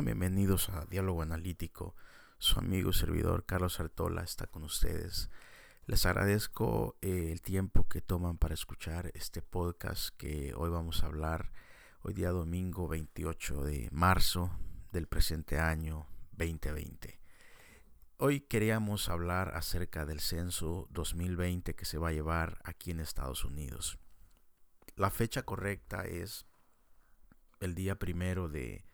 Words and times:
Bienvenidos 0.00 0.70
a 0.70 0.86
Diálogo 0.86 1.20
Analítico. 1.20 1.94
Su 2.38 2.58
amigo 2.58 2.90
y 2.90 2.94
servidor 2.94 3.44
Carlos 3.44 3.78
Artola 3.78 4.22
está 4.22 4.46
con 4.46 4.64
ustedes. 4.64 5.28
Les 5.84 6.06
agradezco 6.06 6.96
eh, 7.02 7.28
el 7.30 7.42
tiempo 7.42 7.86
que 7.86 8.00
toman 8.00 8.38
para 8.38 8.54
escuchar 8.54 9.12
este 9.14 9.42
podcast 9.42 10.08
que 10.16 10.54
hoy 10.56 10.70
vamos 10.70 11.04
a 11.04 11.06
hablar, 11.06 11.52
hoy 12.00 12.14
día 12.14 12.30
domingo 12.30 12.88
28 12.88 13.64
de 13.64 13.90
marzo 13.92 14.50
del 14.92 15.06
presente 15.08 15.58
año 15.58 16.06
2020. 16.32 17.20
Hoy 18.16 18.40
queríamos 18.40 19.10
hablar 19.10 19.54
acerca 19.54 20.06
del 20.06 20.20
censo 20.20 20.88
2020 20.90 21.74
que 21.74 21.84
se 21.84 21.98
va 21.98 22.08
a 22.08 22.12
llevar 22.12 22.62
aquí 22.64 22.92
en 22.92 23.00
Estados 23.00 23.44
Unidos. 23.44 23.98
La 24.96 25.10
fecha 25.10 25.42
correcta 25.42 26.04
es 26.04 26.46
el 27.60 27.74
día 27.74 27.98
primero 27.98 28.48
de 28.48 28.86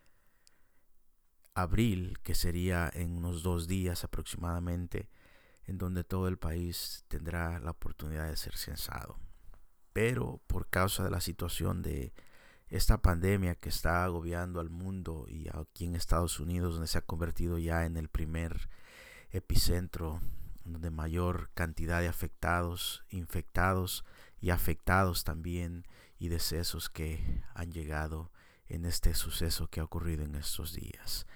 abril, 1.63 2.19
que 2.23 2.35
sería 2.35 2.91
en 2.93 3.17
unos 3.17 3.43
dos 3.43 3.67
días 3.67 4.05
aproximadamente, 4.05 5.09
en 5.65 5.79
donde 5.79 6.05
todo 6.05 6.29
el 6.29 6.39
país 6.39 7.05
tendrá 7.09 7.59
la 7.61 7.73
oportunidad 7.73 8.29
de 8.29 8.37
ser 8.37 8.57
censado. 8.57 9.19
Pero 9.93 10.41
por 10.47 10.69
causa 10.69 11.05
de 11.05 11.11
la 11.11 11.21
situación 11.21 11.83
de 11.83 12.15
esta 12.69 13.03
pandemia 13.03 13.55
que 13.55 13.69
está 13.69 14.05
agobiando 14.05 14.61
al 14.61 14.71
mundo 14.71 15.27
y 15.29 15.49
aquí 15.49 15.87
en 15.87 15.95
Estados 15.95 16.39
Unidos, 16.39 16.75
donde 16.75 16.87
se 16.87 16.99
ha 16.99 17.03
convertido 17.03 17.59
ya 17.59 17.85
en 17.87 17.97
el 17.97 18.09
primer 18.09 18.69
epicentro 19.31 20.21
de 20.65 20.91
mayor 20.91 21.51
cantidad 21.55 22.01
de 22.01 22.09
afectados, 22.09 23.05
infectados 23.11 24.05
y 24.41 24.51
afectados 24.51 25.25
también 25.25 25.87
y 26.19 26.29
decesos 26.29 26.91
que 26.91 27.43
han 27.55 27.73
llegado 27.73 28.31
en 28.69 28.85
este 28.85 29.15
suceso 29.15 29.69
que 29.69 29.81
ha 29.81 29.85
ocurrido 29.85 30.25
en 30.25 30.35
estos 30.35 30.75
días. 30.75 31.27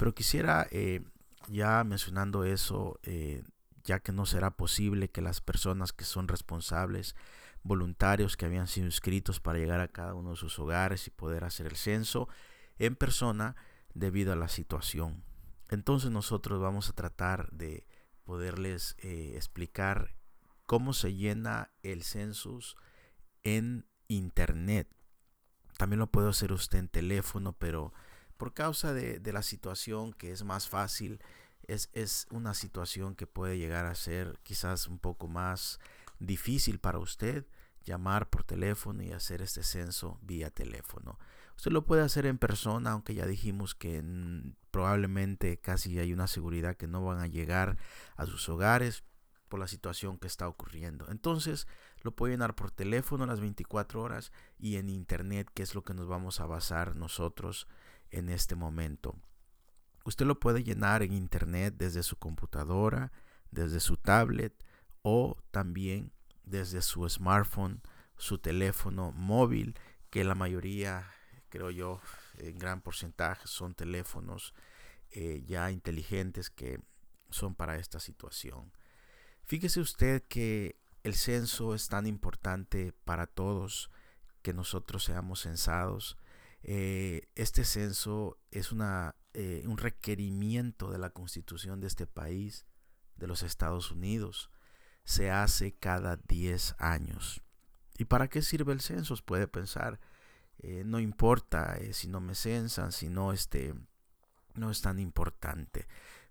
Pero 0.00 0.14
quisiera, 0.14 0.66
eh, 0.70 1.04
ya 1.48 1.84
mencionando 1.84 2.44
eso, 2.44 2.98
eh, 3.02 3.44
ya 3.84 4.00
que 4.00 4.12
no 4.12 4.24
será 4.24 4.50
posible 4.50 5.10
que 5.10 5.20
las 5.20 5.42
personas 5.42 5.92
que 5.92 6.06
son 6.06 6.26
responsables, 6.26 7.14
voluntarios 7.62 8.38
que 8.38 8.46
habían 8.46 8.66
sido 8.66 8.86
inscritos 8.86 9.40
para 9.40 9.58
llegar 9.58 9.80
a 9.80 9.88
cada 9.88 10.14
uno 10.14 10.30
de 10.30 10.36
sus 10.36 10.58
hogares 10.58 11.06
y 11.06 11.10
poder 11.10 11.44
hacer 11.44 11.66
el 11.66 11.76
censo 11.76 12.30
en 12.78 12.96
persona 12.96 13.56
debido 13.92 14.32
a 14.32 14.36
la 14.36 14.48
situación. 14.48 15.22
Entonces 15.68 16.10
nosotros 16.10 16.62
vamos 16.62 16.88
a 16.88 16.94
tratar 16.94 17.50
de 17.50 17.86
poderles 18.24 18.96
eh, 19.00 19.34
explicar 19.36 20.16
cómo 20.64 20.94
se 20.94 21.12
llena 21.12 21.72
el 21.82 22.04
census 22.04 22.74
en 23.42 23.84
internet. 24.08 24.88
También 25.76 25.98
lo 25.98 26.06
puede 26.06 26.30
hacer 26.30 26.52
usted 26.52 26.78
en 26.78 26.88
teléfono, 26.88 27.52
pero 27.52 27.92
por 28.40 28.54
causa 28.54 28.94
de, 28.94 29.20
la 29.34 29.42
situación 29.42 30.14
que 30.14 30.32
es 30.32 30.44
más 30.44 30.66
fácil, 30.66 31.20
es, 31.66 31.90
es, 31.92 32.26
una 32.30 32.54
situación 32.54 33.14
que 33.14 33.26
puede 33.26 33.58
llegar 33.58 33.84
a 33.84 33.94
ser 33.94 34.38
quizás 34.42 34.86
un 34.88 34.98
poco 34.98 35.28
más 35.28 35.78
difícil 36.20 36.78
para 36.78 36.98
usted 36.98 37.44
llamar 37.84 38.30
por 38.30 38.42
teléfono 38.44 39.02
y 39.02 39.12
hacer 39.12 39.42
este 39.42 39.62
censo 39.62 40.18
vía 40.22 40.48
teléfono. 40.48 41.18
Usted 41.54 41.70
lo 41.70 41.84
puede 41.84 42.00
hacer 42.00 42.24
en 42.24 42.38
persona, 42.38 42.92
aunque 42.92 43.14
ya 43.14 43.26
dijimos 43.26 43.74
que 43.74 44.02
probablemente 44.70 45.58
casi 45.58 45.98
hay 45.98 46.14
una 46.14 46.26
seguridad 46.26 46.78
que 46.78 46.86
no 46.86 47.04
van 47.04 47.18
a 47.18 47.26
llegar 47.26 47.76
a 48.16 48.24
sus 48.24 48.48
hogares 48.48 49.04
por 49.50 49.60
la 49.60 49.68
situación 49.68 50.16
que 50.16 50.28
está 50.28 50.48
ocurriendo. 50.48 51.10
Entonces, 51.10 51.66
lo 52.00 52.16
puede 52.16 52.32
llenar 52.32 52.54
por 52.54 52.70
teléfono 52.70 53.26
las 53.26 53.40
24 53.40 54.00
horas 54.00 54.32
y 54.58 54.76
en 54.76 54.88
internet, 54.88 55.50
que 55.52 55.62
es 55.62 55.74
lo 55.74 55.82
que 55.82 55.92
nos 55.92 56.08
vamos 56.08 56.40
a 56.40 56.46
basar 56.46 56.96
nosotros 56.96 57.68
en 58.10 58.28
este 58.28 58.54
momento. 58.54 59.16
Usted 60.04 60.26
lo 60.26 60.40
puede 60.40 60.64
llenar 60.64 61.02
en 61.02 61.12
internet 61.12 61.74
desde 61.76 62.02
su 62.02 62.16
computadora, 62.16 63.12
desde 63.50 63.80
su 63.80 63.96
tablet 63.96 64.64
o 65.02 65.36
también 65.50 66.12
desde 66.44 66.82
su 66.82 67.08
smartphone, 67.08 67.82
su 68.16 68.38
teléfono 68.38 69.12
móvil, 69.12 69.78
que 70.10 70.24
la 70.24 70.34
mayoría, 70.34 71.06
creo 71.48 71.70
yo, 71.70 72.00
en 72.38 72.58
gran 72.58 72.80
porcentaje 72.80 73.46
son 73.46 73.74
teléfonos 73.74 74.54
eh, 75.10 75.42
ya 75.46 75.70
inteligentes 75.70 76.50
que 76.50 76.80
son 77.30 77.54
para 77.54 77.76
esta 77.76 78.00
situación. 78.00 78.72
Fíjese 79.44 79.80
usted 79.80 80.22
que 80.28 80.80
el 81.02 81.14
censo 81.14 81.74
es 81.74 81.88
tan 81.88 82.06
importante 82.06 82.92
para 83.04 83.26
todos 83.26 83.90
que 84.42 84.52
nosotros 84.52 85.04
seamos 85.04 85.40
censados 85.40 86.16
eh, 86.62 87.28
este 87.34 87.64
censo 87.64 88.38
es 88.50 88.72
una, 88.72 89.16
eh, 89.34 89.64
un 89.66 89.78
requerimiento 89.78 90.90
de 90.90 90.98
la 90.98 91.10
constitución 91.10 91.80
de 91.80 91.86
este 91.86 92.06
país, 92.06 92.66
de 93.16 93.26
los 93.26 93.42
Estados 93.42 93.90
Unidos. 93.90 94.50
Se 95.04 95.30
hace 95.30 95.72
cada 95.72 96.16
10 96.16 96.76
años. 96.78 97.42
¿Y 97.98 98.04
para 98.04 98.28
qué 98.28 98.42
sirve 98.42 98.72
el 98.72 98.80
censo? 98.80 99.14
Puede 99.24 99.48
pensar, 99.48 100.00
eh, 100.58 100.82
no 100.84 101.00
importa 101.00 101.78
si 101.92 102.08
no 102.08 102.20
me 102.20 102.34
censan, 102.34 102.92
si 102.92 103.08
no, 103.08 103.32
este, 103.32 103.74
no 104.54 104.70
es 104.70 104.82
tan 104.82 104.98
importante. 104.98 105.86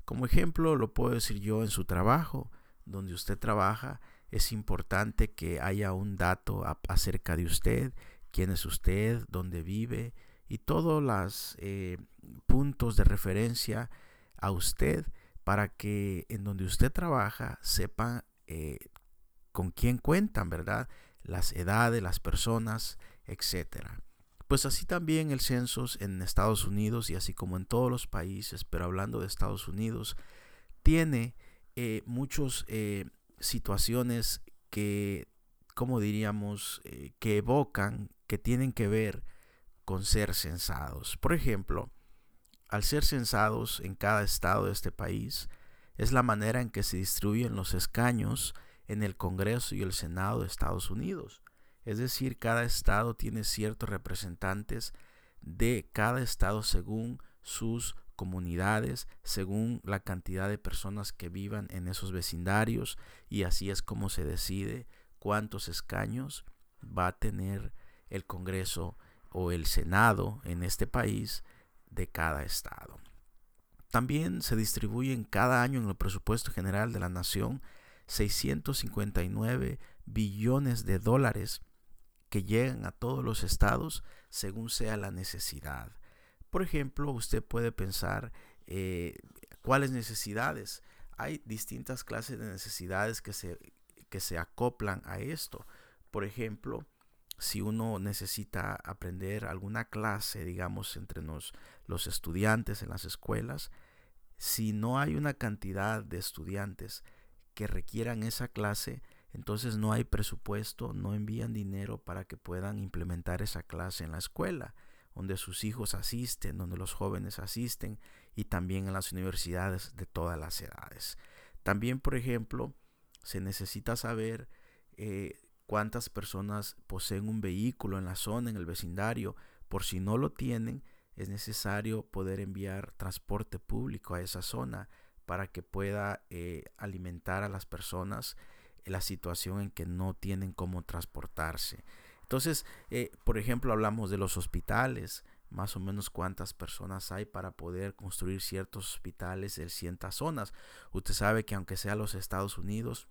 Como 0.06 0.26
ejemplo, 0.26 0.76
lo 0.76 0.94
puedo 0.94 1.14
decir 1.14 1.40
yo 1.40 1.62
en 1.62 1.70
su 1.70 1.86
trabajo, 1.86 2.50
donde 2.86 3.14
usted 3.14 3.38
trabaja, 3.38 4.02
es 4.32 4.52
importante 4.52 5.32
que 5.32 5.60
haya 5.60 5.94
un 5.94 6.16
dato 6.16 6.64
acerca 6.88 7.36
de 7.36 7.46
usted, 7.46 7.94
quién 8.32 8.52
es 8.52 8.66
usted, 8.66 9.24
dónde 9.30 9.62
vive 9.62 10.14
y 10.50 10.58
todos 10.58 11.02
los 11.02 11.56
eh, 11.60 11.98
puntos 12.48 12.96
de 12.96 13.04
referencia 13.04 13.90
a 14.38 14.52
usted 14.52 15.06
para 15.44 15.70
que 15.70 16.26
en 16.28 16.44
donde 16.44 16.66
usted 16.66 16.92
trabaja 16.92 17.60
sepan 17.62 18.24
eh, 18.48 18.80
con 19.52 19.72
quién 19.72 20.00
cuentan, 20.00 20.50
¿verdad? 20.50 20.90
Las 21.22 21.54
edades, 21.54 22.02
las 22.02 22.20
personas, 22.20 22.98
etcétera. 23.26 24.02
Pues 24.48 24.66
así 24.66 24.86
también 24.86 25.30
el 25.30 25.40
censo 25.40 25.86
en 26.00 26.24
Estados 26.24 26.66
Unidos 26.66 27.12
y 27.12 27.16
así 27.16 27.36
como 27.36 27.56
en 27.56 27.66
todos 27.66 27.92
los 27.92 28.08
países, 28.08 28.64
pero 28.64 28.86
hablando 28.86 29.20
de 29.20 29.28
Estados 29.28 29.68
Unidos, 29.68 30.18
tiene 30.82 31.36
eh, 31.76 32.02
muchas 32.08 32.66
situaciones 33.40 34.42
que, 34.72 35.28
como 35.76 36.00
diríamos, 36.00 36.82
que 37.20 37.38
evocan 37.38 38.10
que 38.30 38.38
tienen 38.38 38.72
que 38.74 38.88
ver 38.88 39.24
con 39.86 40.06
ser 40.06 40.36
censados. 40.36 41.18
Por 41.18 41.34
ejemplo, 41.34 41.90
al 42.70 42.84
ser 42.84 43.04
censados 43.04 43.82
en 43.84 43.96
cada 43.96 44.22
estado 44.22 44.68
de 44.68 44.72
este 44.72 44.92
país, 44.92 45.50
es 45.98 46.12
la 46.12 46.22
manera 46.22 46.62
en 46.62 46.70
que 46.70 46.84
se 46.84 46.98
distribuyen 46.98 47.56
los 47.56 47.74
escaños 47.74 48.54
en 48.88 49.02
el 49.02 49.18
Congreso 49.18 49.74
y 49.74 49.82
el 49.82 49.94
Senado 49.94 50.42
de 50.42 50.48
Estados 50.48 50.92
Unidos. 50.92 51.42
Es 51.86 51.98
decir, 51.98 52.38
cada 52.38 52.64
estado 52.64 53.16
tiene 53.16 53.44
ciertos 53.44 53.90
representantes 53.90 54.94
de 55.42 55.90
cada 55.92 56.22
estado 56.22 56.62
según 56.62 57.24
sus 57.42 57.96
comunidades, 58.16 59.08
según 59.24 59.82
la 59.84 60.02
cantidad 60.02 60.48
de 60.50 60.60
personas 60.60 61.14
que 61.14 61.30
vivan 61.30 61.68
en 61.72 61.88
esos 61.88 62.12
vecindarios 62.12 63.00
y 63.28 63.42
así 63.42 63.72
es 63.72 63.82
como 63.82 64.10
se 64.10 64.24
decide 64.24 64.88
cuántos 65.18 65.68
escaños 65.68 66.46
va 66.86 67.08
a 67.08 67.18
tener 67.18 67.74
el 68.10 68.26
Congreso 68.26 68.98
o 69.32 69.52
el 69.52 69.66
Senado 69.66 70.42
en 70.44 70.64
este 70.64 70.88
país 70.88 71.44
de 71.90 72.08
cada 72.08 72.44
estado. 72.44 73.00
También 73.92 74.42
se 74.42 74.56
distribuyen 74.56 75.24
cada 75.24 75.64
año 75.64 75.80
en 75.80 75.90
el 75.90 75.96
presupuesto 75.96 76.52
general 76.52 76.94
de 76.94 77.00
la 77.00 77.10
nación 77.10 77.62
659 78.08 79.80
billones 80.06 80.86
de 80.86 81.00
dólares 81.00 81.62
que 82.30 82.44
llegan 82.44 82.86
a 82.86 82.92
todos 82.92 83.24
los 83.24 83.44
estados 83.44 84.04
según 84.30 84.70
sea 84.70 84.98
la 84.98 85.12
necesidad. 85.12 85.92
Por 86.50 86.62
ejemplo, 86.62 87.12
usted 87.12 87.44
puede 87.44 87.72
pensar 87.72 88.32
eh, 88.68 89.18
cuáles 89.62 89.92
necesidades. 89.92 90.84
Hay 91.18 91.42
distintas 91.46 92.04
clases 92.04 92.40
de 92.40 92.46
necesidades 92.46 93.22
que 93.22 93.34
se, 93.34 93.58
que 94.10 94.20
se 94.20 94.38
acoplan 94.38 95.02
a 95.06 95.20
esto. 95.20 95.66
Por 96.12 96.24
ejemplo, 96.24 96.86
si 97.40 97.62
uno 97.62 98.00
necesita 98.00 98.76
aprender 98.84 99.46
alguna 99.46 99.86
clase, 99.86 100.46
digamos, 100.46 100.98
entre 100.98 101.22
los 101.24 102.08
estudiantes 102.08 102.84
en 102.84 102.90
las 102.90 103.06
escuelas, 103.06 103.72
si 104.38 104.74
no 104.74 105.00
hay 105.00 105.16
una 105.16 105.34
cantidad 105.34 106.04
de 106.04 106.18
estudiantes 106.18 107.04
que 107.54 107.68
requieran 107.68 108.24
esa 108.24 108.48
clase, 108.48 109.02
entonces 109.34 109.78
no 109.78 109.92
hay 109.92 110.04
presupuesto, 110.04 110.94
no 110.94 111.14
envían 111.14 111.54
dinero 111.54 111.98
para 111.98 112.26
que 112.26 112.38
puedan 112.38 112.80
implementar 112.80 113.42
esa 113.42 113.64
clase 113.64 114.04
en 114.04 114.12
la 114.12 114.18
escuela, 114.18 114.76
donde 115.14 115.38
sus 115.38 115.64
hijos 115.64 115.94
asisten, 115.94 116.58
donde 116.58 116.78
los 116.78 116.94
jóvenes 116.94 117.40
asisten 117.40 118.00
y 118.36 118.46
también 118.46 118.88
en 118.88 118.94
las 118.94 119.12
universidades 119.12 119.96
de 119.96 120.06
todas 120.06 120.40
las 120.40 120.62
edades. 120.62 121.18
También, 121.64 122.00
por 122.00 122.16
ejemplo, 122.16 122.74
se 123.24 123.42
necesita 123.42 123.96
saber 123.96 124.48
eh, 124.96 125.38
cuántas 125.70 126.10
personas 126.10 126.78
poseen 126.88 127.30
un 127.30 127.42
vehículo 127.42 128.00
en 128.00 128.06
la 128.06 128.16
zona, 128.16 128.50
en 128.50 128.56
el 128.56 128.66
vecindario. 128.66 129.36
Por 129.68 129.84
si 129.84 130.00
no 130.00 130.18
lo 130.18 130.32
tienen, 130.32 130.84
es 131.16 131.30
necesario 131.30 132.02
poder 132.08 132.40
enviar 132.40 132.92
transporte 132.94 133.60
público 133.60 134.16
a 134.16 134.22
esa 134.22 134.42
zona 134.42 134.90
para 135.28 135.46
que 135.46 135.62
pueda 135.62 136.24
eh, 136.32 136.64
alimentar 136.76 137.44
a 137.44 137.50
las 137.50 137.68
personas 137.68 138.36
en 138.84 138.94
la 138.94 139.02
situación 139.02 139.62
en 139.62 139.70
que 139.70 139.86
no 139.86 140.16
tienen 140.16 140.54
cómo 140.54 140.82
transportarse. 140.82 141.86
Entonces, 142.24 142.66
eh, 142.90 143.12
por 143.24 143.38
ejemplo, 143.38 143.72
hablamos 143.72 144.10
de 144.10 144.18
los 144.18 144.38
hospitales, 144.38 145.24
más 145.52 145.76
o 145.76 145.80
menos 145.80 146.10
cuántas 146.10 146.56
personas 146.56 147.12
hay 147.12 147.26
para 147.26 147.52
poder 147.52 147.94
construir 147.94 148.42
ciertos 148.42 148.96
hospitales 148.96 149.60
en 149.60 149.70
ciertas 149.70 150.16
zonas. 150.16 150.52
Usted 150.94 151.14
sabe 151.14 151.46
que 151.46 151.54
aunque 151.54 151.78
sea 151.78 151.94
los 151.94 152.16
Estados 152.16 152.58
Unidos, 152.58 153.08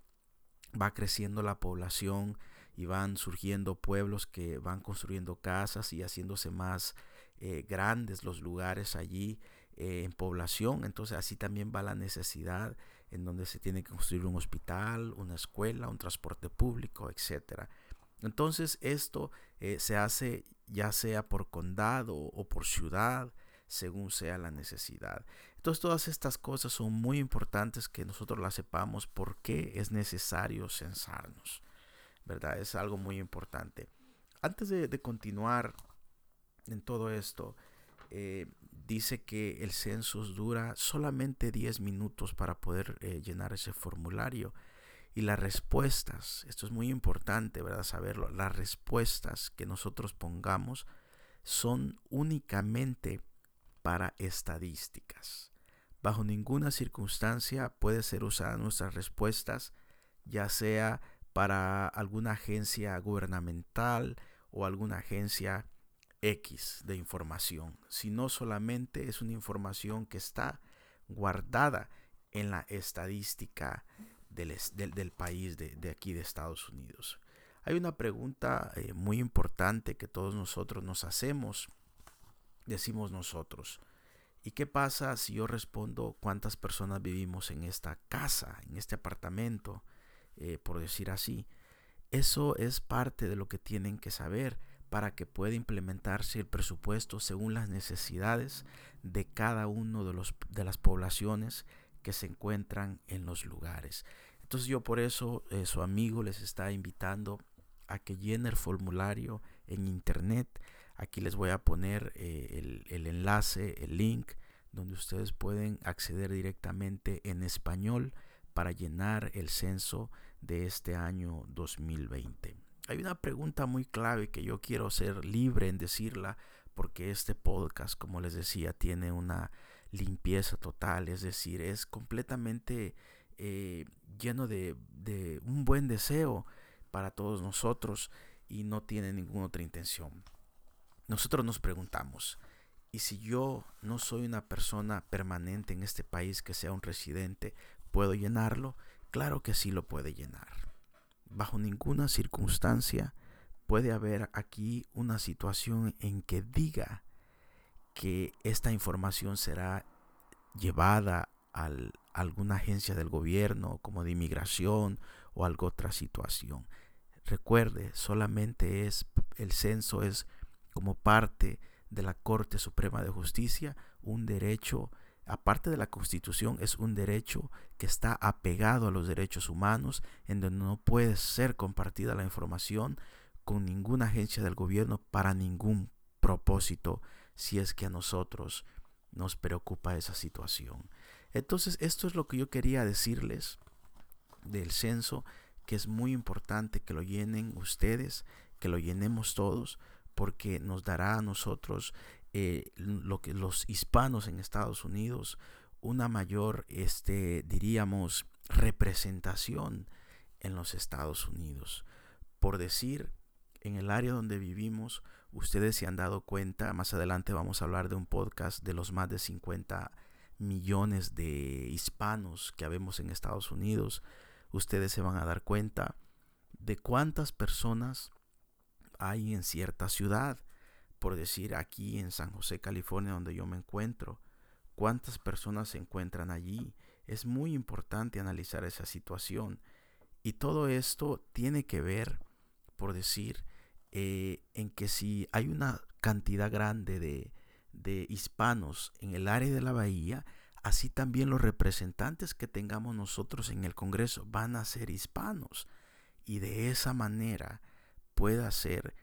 va 0.81 0.94
creciendo 0.94 1.43
la 1.43 1.61
población 1.61 2.38
y 2.76 2.87
van 2.87 3.17
surgiendo 3.17 3.75
pueblos 3.75 4.26
que 4.26 4.59
van 4.59 4.81
construyendo 4.81 5.37
casas 5.37 5.93
y 5.93 6.03
haciéndose 6.03 6.50
más 6.50 6.94
eh, 7.41 7.67
grandes 7.69 8.25
los 8.25 8.41
lugares 8.41 8.97
allí 8.97 9.41
eh, 9.76 10.05
en 10.05 10.12
población. 10.12 10.85
Entonces 10.85 11.17
así 11.17 11.37
también 11.37 11.73
va 11.75 11.82
la 11.82 11.94
necesidad 11.94 12.76
en 13.11 13.25
donde 13.25 13.47
se 13.47 13.59
tiene 13.59 13.82
que 13.82 13.91
construir 13.91 14.26
un 14.26 14.37
hospital, 14.37 15.12
una 15.17 15.35
escuela, 15.35 15.88
un 15.88 15.99
transporte 15.99 16.49
público, 16.50 17.11
etcétera. 17.11 17.69
Entonces 18.23 18.79
esto 18.81 19.31
eh, 19.61 19.79
se 19.79 19.97
hace 19.97 20.44
ya 20.67 20.93
sea 20.93 21.29
por 21.29 21.49
condado 21.49 22.15
o 22.17 22.49
por 22.49 22.67
ciudad, 22.67 23.32
según 23.69 24.11
sea 24.11 24.38
la 24.38 24.50
necesidad. 24.50 25.25
Entonces 25.56 25.81
todas 25.81 26.09
estas 26.09 26.38
cosas 26.38 26.73
son 26.73 26.93
muy 26.93 27.19
importantes 27.19 27.88
que 27.88 28.05
nosotros 28.05 28.38
las 28.41 28.55
sepamos 28.55 29.06
porque 29.06 29.73
es 29.76 29.93
necesario 29.93 30.69
censarnos. 30.69 31.62
¿Verdad? 32.25 32.59
Es 32.59 32.75
algo 32.75 32.97
muy 32.99 33.19
importante. 33.19 33.88
Antes 34.43 34.69
de, 34.69 35.00
continuar 35.00 35.75
en 36.67 36.82
todo 36.82 37.11
esto, 37.11 37.56
eh, 38.11 38.47
dice 38.70 39.23
que 39.23 39.62
el 39.62 39.73
censo 39.73 40.25
dura 40.25 40.75
solamente 40.76 41.50
10 41.50 41.81
minutos 41.81 42.35
para 42.35 42.61
poder 42.61 42.99
eh, 43.00 43.20
llenar 43.23 43.53
ese 43.53 43.73
formulario. 43.73 44.55
Y 45.15 45.23
las 45.23 45.38
respuestas, 45.38 46.44
esto 46.49 46.67
es 46.67 46.73
muy 46.73 46.91
importante, 46.91 47.62
¿verdad? 47.62 47.82
Saberlo, 47.82 48.29
las 48.31 48.55
respuestas 48.55 49.50
que 49.50 49.67
nosotros 49.67 50.12
pongamos 50.12 50.87
son 51.43 51.99
únicamente 52.11 53.20
para 53.82 54.14
estadísticas. 54.19 55.52
Bajo 56.02 56.25
ninguna 56.25 56.70
circunstancia 56.70 57.70
puede 57.70 58.02
ser 58.02 58.25
usada 58.25 58.56
nuestras 58.56 58.94
respuestas, 58.94 59.72
ya 60.25 60.48
sea 60.48 61.00
para 61.32 61.88
alguna 61.88 62.32
agencia 62.32 62.96
gubernamental 62.98 64.16
o 64.50 64.64
alguna 64.64 64.98
agencia 64.98 65.66
X 66.20 66.82
de 66.84 66.96
información, 66.96 67.78
sino 67.88 68.28
solamente 68.28 69.08
es 69.08 69.22
una 69.22 69.32
información 69.32 70.06
que 70.06 70.19
está 70.19 70.60
guardada 71.08 71.88
en 72.32 72.50
la 72.50 72.66
estadística 72.69 73.84
del, 74.31 75.12
país 75.12 75.56
de, 75.56 75.90
aquí 75.90 76.12
de 76.12 76.20
Estados 76.20 76.69
Unidos. 76.69 77.19
Hay 77.62 77.74
una 77.74 77.96
pregunta 77.96 78.72
eh, 78.76 78.92
muy 78.92 79.19
importante 79.19 79.96
que 79.96 80.08
todos 80.08 80.34
nosotros 80.34 80.84
nos 80.84 81.04
hacemos, 81.04 81.69
decimos 82.69 83.11
nosotros. 83.11 83.81
¿Y 84.43 84.53
qué 84.53 84.67
pasa 84.67 85.17
si 85.17 85.35
yo 85.35 85.47
respondo 85.47 86.17
cuántas 86.20 86.56
personas 86.56 87.03
vivimos 87.03 87.50
en 87.50 87.65
esta 87.65 87.99
casa, 88.09 88.59
en 88.69 88.76
este 88.76 88.94
apartamento, 88.94 89.82
eh, 90.37 90.59
por 90.59 90.79
decir 90.79 91.11
así? 91.11 91.47
Eso 92.11 92.56
es 92.56 92.81
parte 92.81 93.29
de 93.29 93.37
lo 93.37 93.49
que 93.49 93.59
tienen 93.59 93.99
que 93.99 94.11
saber 94.11 94.59
para 94.88 95.15
que 95.15 95.26
pueda 95.26 95.55
implementarse 95.55 96.38
el 96.38 96.47
presupuesto 96.47 97.20
según 97.20 97.53
las 97.53 97.69
necesidades 97.69 98.65
de 99.03 99.26
cada 99.26 99.67
uno 99.67 100.05
de, 100.05 100.15
los, 100.15 100.35
de 100.49 100.65
las 100.65 100.79
poblaciones 100.79 101.67
que 102.03 102.12
se 102.12 102.26
encuentran 102.26 103.00
en 103.06 103.26
los 103.26 103.44
lugares. 103.44 104.06
Entonces 104.43 104.67
yo 104.67 104.82
por 104.82 104.99
eso 104.99 105.44
eh, 105.50 105.67
su 105.67 105.82
amigo 105.82 106.23
les 106.23 106.41
está 106.41 106.73
invitando 106.73 107.38
a 107.87 107.99
que 107.99 108.17
llene 108.17 108.49
el 108.49 108.56
formulario 108.56 109.43
en 109.67 109.87
internet. 109.88 110.49
Aquí 110.98 111.20
les 111.20 111.36
voy 111.36 111.50
a 111.50 111.58
poner 111.58 112.12
eh, 112.16 112.82
el, 112.88 113.06
enlace, 113.06 113.82
el 113.84 113.96
link, 113.96 114.32
donde 114.72 114.94
ustedes 114.94 115.32
pueden 115.32 115.78
acceder 115.84 116.30
directamente 116.32 117.20
en 117.22 117.44
español 117.44 118.12
para 118.52 118.72
llenar 118.72 119.30
el 119.32 119.48
censo 119.48 120.10
de 120.40 120.66
este 120.66 120.96
año 120.96 121.44
2020. 121.50 122.56
Hay 122.88 122.98
una 122.98 123.14
pregunta 123.14 123.66
muy 123.66 123.84
clave 123.84 124.28
que 124.28 124.42
yo 124.42 124.60
quiero 124.60 124.90
ser 124.90 125.24
libre 125.24 125.68
en 125.68 125.78
decirla 125.78 126.36
porque 126.74 127.12
este 127.12 127.36
podcast, 127.36 127.96
como 127.96 128.20
les 128.20 128.34
decía, 128.34 128.72
tiene 128.72 129.12
una 129.12 129.52
limpieza 129.92 130.56
total, 130.56 131.08
es 131.08 131.22
decir, 131.22 131.60
es 131.60 131.86
completamente 131.86 132.96
eh, 133.36 133.84
lleno 134.20 134.48
de, 134.48 134.74
un 135.44 135.64
buen 135.64 135.86
deseo 135.86 136.44
para 136.90 137.12
todos 137.12 137.40
nosotros 137.40 138.10
y 138.48 138.64
no 138.64 138.82
tiene 138.82 139.12
ninguna 139.12 139.46
otra 139.46 139.62
intención. 139.62 140.24
Nosotros 141.08 141.43
nos 141.44 141.58
preguntamos, 141.58 142.38
¿y 142.93 142.99
si 142.99 143.19
yo 143.19 143.64
no 143.81 143.99
soy 143.99 144.26
una 144.26 144.46
persona 144.46 145.00
permanente 145.08 145.72
en 145.72 145.82
este 145.82 146.05
país 146.05 146.43
que 146.43 146.52
sea 146.52 146.70
un 146.70 146.82
residente, 146.82 147.55
¿puedo 147.90 148.12
llenarlo? 148.14 148.76
Claro 149.10 149.43
que 149.43 149.55
sí 149.55 149.70
lo 149.70 149.88
puede 149.88 150.12
llenar. 150.12 150.75
Bajo 151.25 151.58
ninguna 151.58 152.08
circunstancia 152.08 153.14
puede 153.66 153.90
haber 153.90 154.28
aquí 154.34 154.87
una 154.93 155.19
situación 155.19 155.96
en 155.99 156.22
que 156.22 156.43
diga 156.43 157.05
que 157.94 158.32
esta 158.44 158.70
información 158.70 159.38
será 159.38 159.87
llevada 160.58 161.31
a 161.55 161.70
alguna 162.12 162.56
agencia 162.56 162.94
del 162.94 163.08
gobierno 163.08 163.78
como 163.78 164.05
de 164.05 164.10
inmigración 164.10 165.00
o 165.32 165.46
algo 165.46 165.66
otra 165.69 165.90
situación. 165.90 166.69
Recuerde, 167.25 167.90
solamente 167.94 168.87
es 168.87 169.06
el 169.37 169.52
censo 169.52 170.02
es 170.02 170.26
como 170.78 170.94
parte 170.94 171.58
de 171.90 172.04
la 172.04 172.14
Corte 172.14 172.56
Suprema 172.56 173.02
de 173.02 173.10
Justicia 173.10 173.76
un 174.00 174.26
derecho 174.26 174.92
aparte 175.26 175.70
de 175.70 175.76
la 175.76 175.90
Constitución, 175.90 176.56
es 176.60 176.76
un 176.76 176.94
derecho 176.94 177.50
que 177.78 177.86
está 177.86 178.12
apegado 178.20 178.86
a 178.86 178.92
los 178.92 179.08
derechos 179.08 179.48
humanos, 179.48 180.04
en 180.28 180.38
donde 180.38 180.64
no 180.64 180.76
puede 180.76 181.16
ser 181.16 181.56
compartida 181.56 182.14
la 182.14 182.22
información 182.22 182.96
con 183.44 183.64
ninguna 183.64 184.04
agencia 184.04 184.40
del 184.44 184.54
gobierno 184.54 185.02
para 185.10 185.34
ningún 185.34 185.90
propósito, 186.20 187.02
si 187.34 187.58
es 187.58 187.74
que 187.74 187.86
a 187.86 187.90
nosotros 187.90 188.64
nos 189.10 189.34
preocupa 189.34 189.96
esa 189.96 190.14
situación. 190.14 190.88
Entonces, 191.32 191.76
esto 191.81 192.06
es 192.06 192.14
lo 192.14 192.29
que 192.29 192.36
yo 192.36 192.50
quería 192.50 192.84
decirles 192.84 193.58
del 194.44 194.70
censo, 194.70 195.24
que 195.67 195.74
es 195.74 195.88
muy 195.88 196.12
importante 196.12 196.81
que 196.81 196.94
lo 196.94 197.03
llenen 197.03 197.53
ustedes, 197.56 198.24
que 198.60 198.69
lo 198.69 198.79
llenemos 198.79 199.34
todos, 199.34 199.81
porque 200.19 200.58
nos 200.58 200.82
dará 200.82 201.17
a 201.17 201.22
nosotros, 201.22 201.94
eh, 202.32 202.72
lo 202.75 203.20
que 203.20 203.32
los 203.34 203.63
hispanos 203.69 204.27
en 204.27 204.41
Estados 204.41 204.84
Unidos, 204.84 205.39
una 205.81 206.08
mayor, 206.08 206.67
este, 206.69 207.44
diríamos, 207.44 208.27
representación 208.48 209.89
en 210.41 210.56
los 210.56 210.75
Estados 210.75 211.29
Unidos. 211.29 211.84
Por 212.41 212.58
decir, 212.58 213.13
en 213.60 213.77
el 213.77 213.93
área 213.93 214.10
donde 214.10 214.39
vivimos, 214.39 215.05
ustedes 215.31 215.77
se 215.77 215.87
han 215.87 215.94
dado 215.94 216.22
cuenta, 216.22 216.72
más 216.72 216.93
adelante 216.93 217.32
vamos 217.32 217.63
a 217.63 217.67
hablar 217.67 217.89
de 217.89 217.94
un 217.94 218.06
podcast 218.06 218.65
de 218.65 218.72
los 218.75 218.91
más 218.91 219.08
de 219.08 219.20
50 219.20 219.93
millones 220.39 221.15
de 221.15 221.69
hispanos 221.70 222.53
que 222.56 222.65
habemos 222.65 222.98
en 222.98 223.10
Estados 223.10 223.53
Unidos, 223.53 224.03
ustedes 224.51 224.91
se 224.91 225.01
van 225.01 225.17
a 225.17 225.25
dar 225.25 225.43
cuenta 225.43 225.94
de 226.58 226.77
cuántas 226.77 227.31
personas 227.31 228.10
hay 228.98 229.34
en 229.34 229.43
cierta 229.43 229.88
ciudad. 229.88 230.38
Por 230.98 231.17
decir, 231.17 231.55
aquí 231.55 231.98
en 231.98 232.10
San 232.10 232.31
José, 232.32 232.60
California, 232.60 233.12
donde 233.12 233.34
yo 233.34 233.46
me 233.46 233.56
encuentro, 233.56 234.20
cuántas 234.74 235.19
personas 235.19 235.69
se 235.70 235.78
encuentran 235.78 236.31
allí. 236.31 236.74
Es 237.06 237.24
muy 237.24 237.55
importante 237.55 238.20
analizar 238.20 238.64
esa 238.64 238.84
situación. 238.84 239.60
Y 240.22 240.34
todo 240.34 240.69
esto 240.69 241.24
tiene 241.32 241.64
que 241.64 241.81
ver, 241.81 242.19
por 242.76 242.93
decir, 242.93 243.44
eh, 243.93 244.43
en 244.55 244.70
que 244.70 244.88
si 244.88 245.28
hay 245.32 245.48
una 245.48 245.81
cantidad 246.00 246.50
grande 246.50 246.98
de, 246.98 247.32
de 247.72 248.06
hispanos 248.08 248.93
en 249.00 249.14
el 249.14 249.28
área 249.28 249.52
de 249.52 249.60
la 249.60 249.72
bahía, 249.72 250.26
así 250.62 250.90
también 250.90 251.31
los 251.31 251.40
representantes 251.40 252.34
que 252.34 252.48
tengamos 252.48 252.94
nosotros 252.94 253.50
en 253.50 253.64
el 253.64 253.74
Congreso 253.74 254.26
van 254.26 254.56
a 254.56 254.64
ser 254.64 254.90
hispanos. 254.90 255.69
Y 256.24 256.40
de 256.40 256.70
esa 256.70 256.93
manera 256.93 257.62
puede 258.19 258.51
ser 258.51 258.96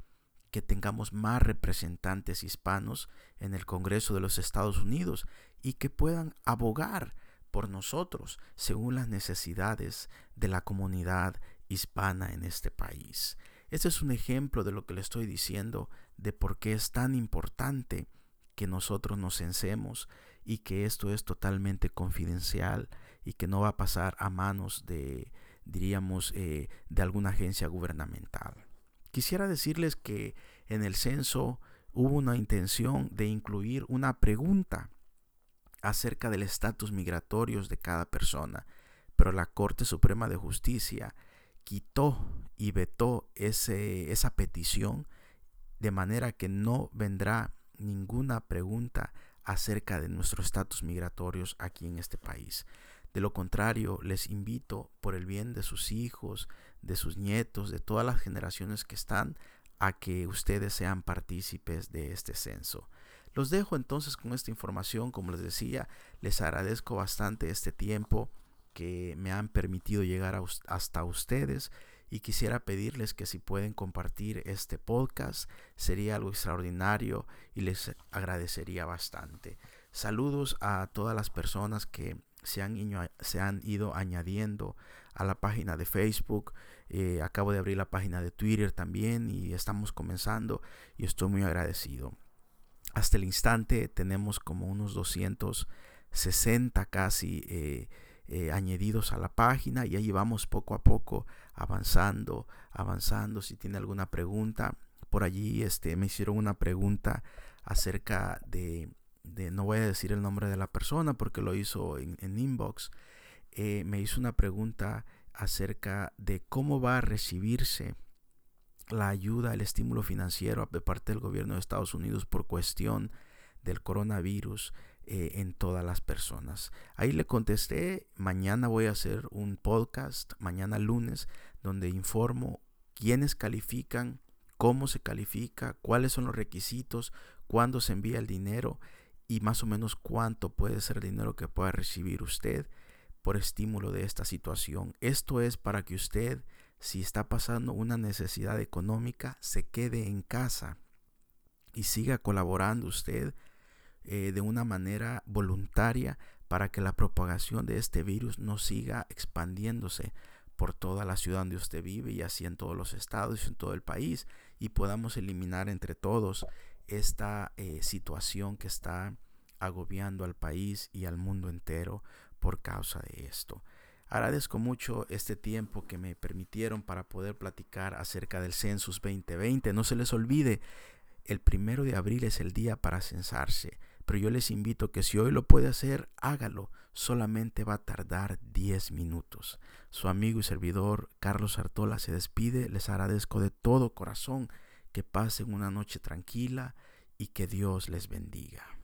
que 0.51 0.62
tengamos 0.62 1.13
más 1.13 1.41
representantes 1.41 2.43
hispanos 2.43 3.07
en 3.39 3.53
el 3.53 3.65
Congreso 3.65 4.13
de 4.13 4.19
los 4.19 4.38
Estados 4.38 4.79
Unidos 4.79 5.25
y 5.62 5.75
que 5.75 5.89
puedan 5.89 6.36
abogar 6.43 7.15
por 7.50 7.69
nosotros 7.69 8.39
según 8.55 8.95
las 8.95 9.07
necesidades 9.07 10.10
de 10.36 10.50
la 10.50 10.65
comunidad 10.65 11.39
hispana 11.69 12.34
en 12.34 12.43
este 12.43 12.72
país. 12.72 13.38
Este 13.72 13.88
es 13.88 14.01
un 14.01 14.12
ejemplo 14.12 14.65
de 14.65 14.74
lo 14.74 14.86
que 14.86 14.93
le 14.93 15.00
estoy 15.00 15.25
diciendo 15.25 15.89
de 16.17 16.34
por 16.34 16.60
qué 16.60 16.74
es 16.74 16.91
tan 16.91 17.15
importante 17.15 18.10
que 18.55 18.67
nosotros 18.67 19.17
nos 19.17 19.38
censemos 19.38 20.10
y 20.43 20.57
que 20.57 20.84
esto 20.84 21.13
es 21.13 21.24
totalmente 21.24 21.89
confidencial 21.89 22.89
y 23.24 23.31
que 23.31 23.48
no 23.48 23.62
va 23.62 23.69
a 23.69 23.77
pasar 23.77 24.17
a 24.19 24.29
manos 24.29 24.86
de, 24.86 25.31
diríamos, 25.63 26.34
eh, 26.36 26.67
de 26.89 27.01
alguna 27.01 27.29
agencia 27.29 27.69
gubernamental. 27.69 28.64
Quisiera 29.15 29.48
decirles 29.48 29.95
que 29.95 30.36
en 30.67 30.84
el 30.84 30.93
censo 30.93 31.62
hubo 31.93 32.15
una 32.15 32.36
intención 32.36 33.07
de 33.13 33.25
incluir 33.25 33.86
una 33.88 34.19
pregunta 34.19 34.89
acerca 35.81 36.29
del 36.29 36.43
estatus 36.43 36.91
migratorios 36.91 37.69
de 37.69 37.77
cada 37.77 38.03
persona, 38.03 38.67
pero 39.15 39.31
la 39.31 39.45
Corte 39.45 39.86
Suprema 39.86 40.27
de 40.27 40.36
Justicia 40.36 41.15
quitó 41.63 42.27
y 42.57 42.74
vetó 42.74 43.29
ese, 43.36 44.12
esa 44.12 44.36
petición 44.36 45.07
de 45.79 45.91
manera 45.91 46.34
que 46.34 46.50
no 46.50 46.89
vendrá 46.91 47.53
ninguna 47.77 48.41
pregunta 48.41 49.13
acerca 49.45 50.01
de 50.01 50.10
nuestro 50.10 50.43
estatus 50.43 50.84
migratorios 50.84 51.55
aquí 51.57 51.88
en 51.88 52.00
este 52.00 52.17
país. 52.17 52.65
De 53.15 53.22
lo 53.22 53.31
contrario, 53.31 53.98
les 54.03 54.29
invito 54.29 54.91
por 55.00 55.15
el 55.15 55.25
bien 55.25 55.53
de 55.53 55.63
sus 55.63 55.93
hijos, 55.93 56.50
de 56.81 56.98
sus 56.98 57.15
nietos, 57.15 57.72
de 57.72 57.79
todas 57.79 58.05
las 58.05 58.19
generaciones 58.19 58.84
que 58.84 58.95
están, 58.95 59.38
a 59.79 59.93
que 59.93 60.27
ustedes 60.27 60.74
sean 60.74 61.01
partícipes 61.01 61.93
de 61.93 62.12
este 62.12 62.36
censo. 62.36 62.89
Los 63.34 63.50
dejo 63.50 63.77
entonces 63.77 64.17
con 64.17 64.34
esta 64.34 64.51
información, 64.51 65.12
como 65.12 65.31
les 65.31 65.39
decía, 65.39 65.88
les 66.19 66.41
agradezco 66.41 66.98
bastante 66.98 67.50
este 67.50 67.72
tiempo 67.72 68.29
que 68.74 69.15
me 69.17 69.31
han 69.31 69.48
permitido 69.48 70.03
llegar 70.03 70.38
hasta 70.67 71.05
ustedes 71.05 71.72
y 72.10 72.19
quisiera 72.19 72.65
pedirles 72.65 73.13
que 73.13 73.25
si 73.25 73.39
pueden 73.39 73.74
compartir 73.74 74.43
este 74.45 74.77
podcast 74.77 75.50
sería 75.77 76.17
algo 76.17 76.31
extraordinario 76.31 77.25
y 77.53 77.62
les 77.62 77.95
agradecería 78.12 78.86
bastante. 78.86 79.57
Saludos 79.93 80.57
a 80.60 80.89
todas 80.91 81.15
las 81.15 81.29
personas 81.29 81.86
que 81.86 82.17
se 82.45 82.61
han, 82.61 83.09
se 83.19 83.39
han 83.39 83.61
ido 83.63 83.95
añadiendo 83.95 84.75
a 85.13 85.23
la 85.23 85.35
página 85.35 85.77
de 85.77 85.85
Facebook. 85.85 86.53
Eh, 86.89 87.21
acabo 87.21 87.51
de 87.51 87.57
abrir 87.57 87.77
la 87.77 87.89
página 87.89 88.21
de 88.21 88.31
Twitter 88.31 88.71
también 88.71 89.31
y 89.31 89.53
estamos 89.53 89.91
comenzando 89.91 90.61
y 90.97 91.05
estoy 91.05 91.29
muy 91.29 91.43
agradecido. 91.43 92.13
Hasta 92.93 93.17
el 93.17 93.23
instante 93.23 93.87
tenemos 93.87 94.39
como 94.39 94.67
unos 94.67 94.93
260 94.93 96.85
casi 96.85 97.43
eh, 97.49 97.89
eh, 98.27 98.51
añadidos 98.51 99.11
a 99.13 99.17
la 99.17 99.29
página 99.29 99.85
y 99.85 99.95
ahí 99.95 100.11
vamos 100.11 100.47
poco 100.47 100.75
a 100.75 100.83
poco 100.83 101.25
avanzando, 101.53 102.47
avanzando. 102.71 103.41
Si 103.41 103.55
tiene 103.55 103.77
alguna 103.77 104.09
pregunta, 104.11 104.77
por 105.09 105.23
allí 105.23 105.63
este, 105.63 105.95
me 105.95 106.05
hicieron 106.05 106.37
una 106.37 106.53
pregunta 106.53 107.23
acerca 107.63 108.39
de, 108.45 108.89
no 109.51 109.65
voy 109.65 109.77
a 109.77 109.88
decir 109.88 110.12
el 110.12 110.22
nombre 110.22 110.50
de 110.50 110.58
la 110.58 110.72
persona 110.72 111.13
porque 111.13 111.41
lo 111.41 111.55
hizo 111.55 111.98
en, 111.98 112.38
inbox, 112.38 112.91
eh, 113.51 113.84
me 113.86 114.00
hizo 114.00 114.20
una 114.20 114.36
pregunta 114.36 115.05
acerca 115.34 116.13
de 116.17 116.41
cómo 116.48 116.79
va 116.79 116.98
a 116.98 117.01
recibirse 117.01 117.96
la 118.89 119.10
ayuda, 119.10 119.53
el 119.53 119.62
estímulo 119.62 120.03
financiero 120.03 120.70
de 120.72 120.82
parte 120.82 121.12
del 121.12 121.20
gobierno 121.20 121.55
de 121.55 121.60
Estados 121.60 121.94
Unidos 121.94 122.25
por 122.25 122.46
cuestión 122.46 123.12
del 123.63 123.82
coronavirus 123.82 124.74
eh, 125.08 125.34
en 125.36 125.53
todas 125.53 125.84
las 125.84 126.01
personas. 126.01 126.72
Ahí 126.96 127.12
le 127.12 127.25
contesté, 127.25 128.08
mañana 128.15 128.67
voy 128.67 128.86
a 128.86 128.91
hacer 128.91 129.27
un 129.32 129.58
podcast, 129.58 130.34
mañana 130.39 130.79
lunes, 130.79 131.27
donde 131.63 131.89
informo 131.89 132.62
quiénes 132.94 133.36
califican, 133.36 134.20
cómo 134.58 134.88
se 134.88 135.00
califica, 135.00 135.74
cuáles 135.82 136.13
son 136.13 136.25
los 136.25 136.36
requisitos, 136.36 137.12
cuándo 137.48 137.82
se 137.82 137.94
envía 137.94 138.20
el 138.20 138.27
dinero 138.27 138.79
y 139.27 139.39
más 139.39 139.63
o 139.63 139.65
menos 139.65 139.96
cuánto 139.96 140.50
puede 140.50 140.82
ser 140.82 140.98
el 140.98 141.03
dinero 141.03 141.36
que 141.36 141.48
pueda 141.48 141.72
recibir 141.72 142.22
usted 142.22 142.67
por 143.22 143.38
estímulo 143.38 143.91
de 143.91 144.03
esta 144.03 144.24
situación. 144.24 144.96
Esto 145.01 145.41
es 145.41 145.58
para 145.58 145.84
que 145.84 145.96
usted, 145.96 146.44
si 146.79 147.01
está 147.01 147.27
pasando 147.27 147.74
una 147.74 147.98
necesidad 147.98 148.60
económica, 148.60 149.38
se 149.39 149.63
quede 149.63 150.08
en 150.08 150.22
casa 150.22 150.77
y 151.74 151.84
siga 151.84 152.20
colaborando 152.20 152.88
usted 152.88 153.34
eh, 154.03 154.32
de 154.32 154.41
una 154.41 154.63
manera 154.63 155.24
voluntaria 155.25 156.20
para 156.48 156.70
que 156.70 156.82
la 156.82 156.94
propagación 156.94 157.65
de 157.65 157.77
este 157.77 158.03
virus 158.03 158.38
no 158.38 158.60
siga 158.60 159.08
expandiéndose 159.10 160.13
por 160.55 160.74
toda 160.74 161.03
la 161.05 161.17
ciudad 161.17 161.39
donde 161.39 161.55
usted 161.55 161.84
vive 161.84 162.12
y 162.12 162.22
así 162.22 162.46
en 162.46 162.55
todos 162.55 162.77
los 162.77 162.94
estados 162.94 163.44
y 163.44 163.48
en 163.48 163.55
todo 163.55 163.74
el 163.74 163.82
país 163.82 164.27
y 164.60 164.70
podamos 164.70 165.17
eliminar 165.17 165.67
entre 165.70 165.96
todos 165.96 166.46
esta 166.87 167.51
eh, 167.57 167.79
situación 167.81 168.57
que 168.57 168.67
está 168.67 169.15
agobiando 169.59 170.23
al 170.23 170.35
país 170.35 170.89
y 170.93 171.05
al 171.05 171.17
mundo 171.17 171.49
entero 171.49 172.03
por 172.39 172.61
causa 172.61 172.99
de 172.99 173.25
esto. 173.25 173.63
Agradezco 174.07 174.59
mucho 174.59 175.07
este 175.09 175.35
tiempo 175.35 175.87
que 175.87 175.97
me 175.97 176.15
permitieron 176.15 176.83
para 176.83 177.09
poder 177.09 177.37
platicar 177.37 177.95
acerca 177.95 178.39
del 178.39 178.53
Census 178.53 179.01
2020. 179.01 179.73
No 179.73 179.83
se 179.83 179.95
les 179.95 180.13
olvide, 180.13 180.61
el 181.25 181.39
primero 181.39 181.83
de 181.83 181.95
abril 181.95 182.23
es 182.23 182.39
el 182.39 182.53
día 182.53 182.75
para 182.75 183.01
censarse, 183.01 183.79
pero 184.05 184.19
yo 184.19 184.29
les 184.29 184.51
invito 184.51 184.91
que 184.91 185.01
si 185.01 185.17
hoy 185.17 185.31
lo 185.31 185.47
puede 185.47 185.67
hacer, 185.67 186.07
hágalo. 186.17 186.69
Solamente 186.93 187.63
va 187.63 187.73
a 187.73 187.83
tardar 187.83 188.39
10 188.53 188.91
minutos. 188.91 189.59
Su 189.89 190.07
amigo 190.07 190.39
y 190.39 190.43
servidor 190.43 191.09
Carlos 191.19 191.57
Artola 191.57 191.97
se 191.99 192.11
despide. 192.11 192.69
Les 192.69 192.89
agradezco 192.89 193.41
de 193.41 193.49
todo 193.49 193.93
corazón 193.95 194.49
que 194.95 195.03
pasen 195.03 195.53
una 195.53 195.69
noche 195.69 195.99
tranquila 195.99 196.73
y 197.17 197.27
que 197.27 197.47
Dios 197.47 197.89
les 197.89 198.07
bendiga. 198.07 198.75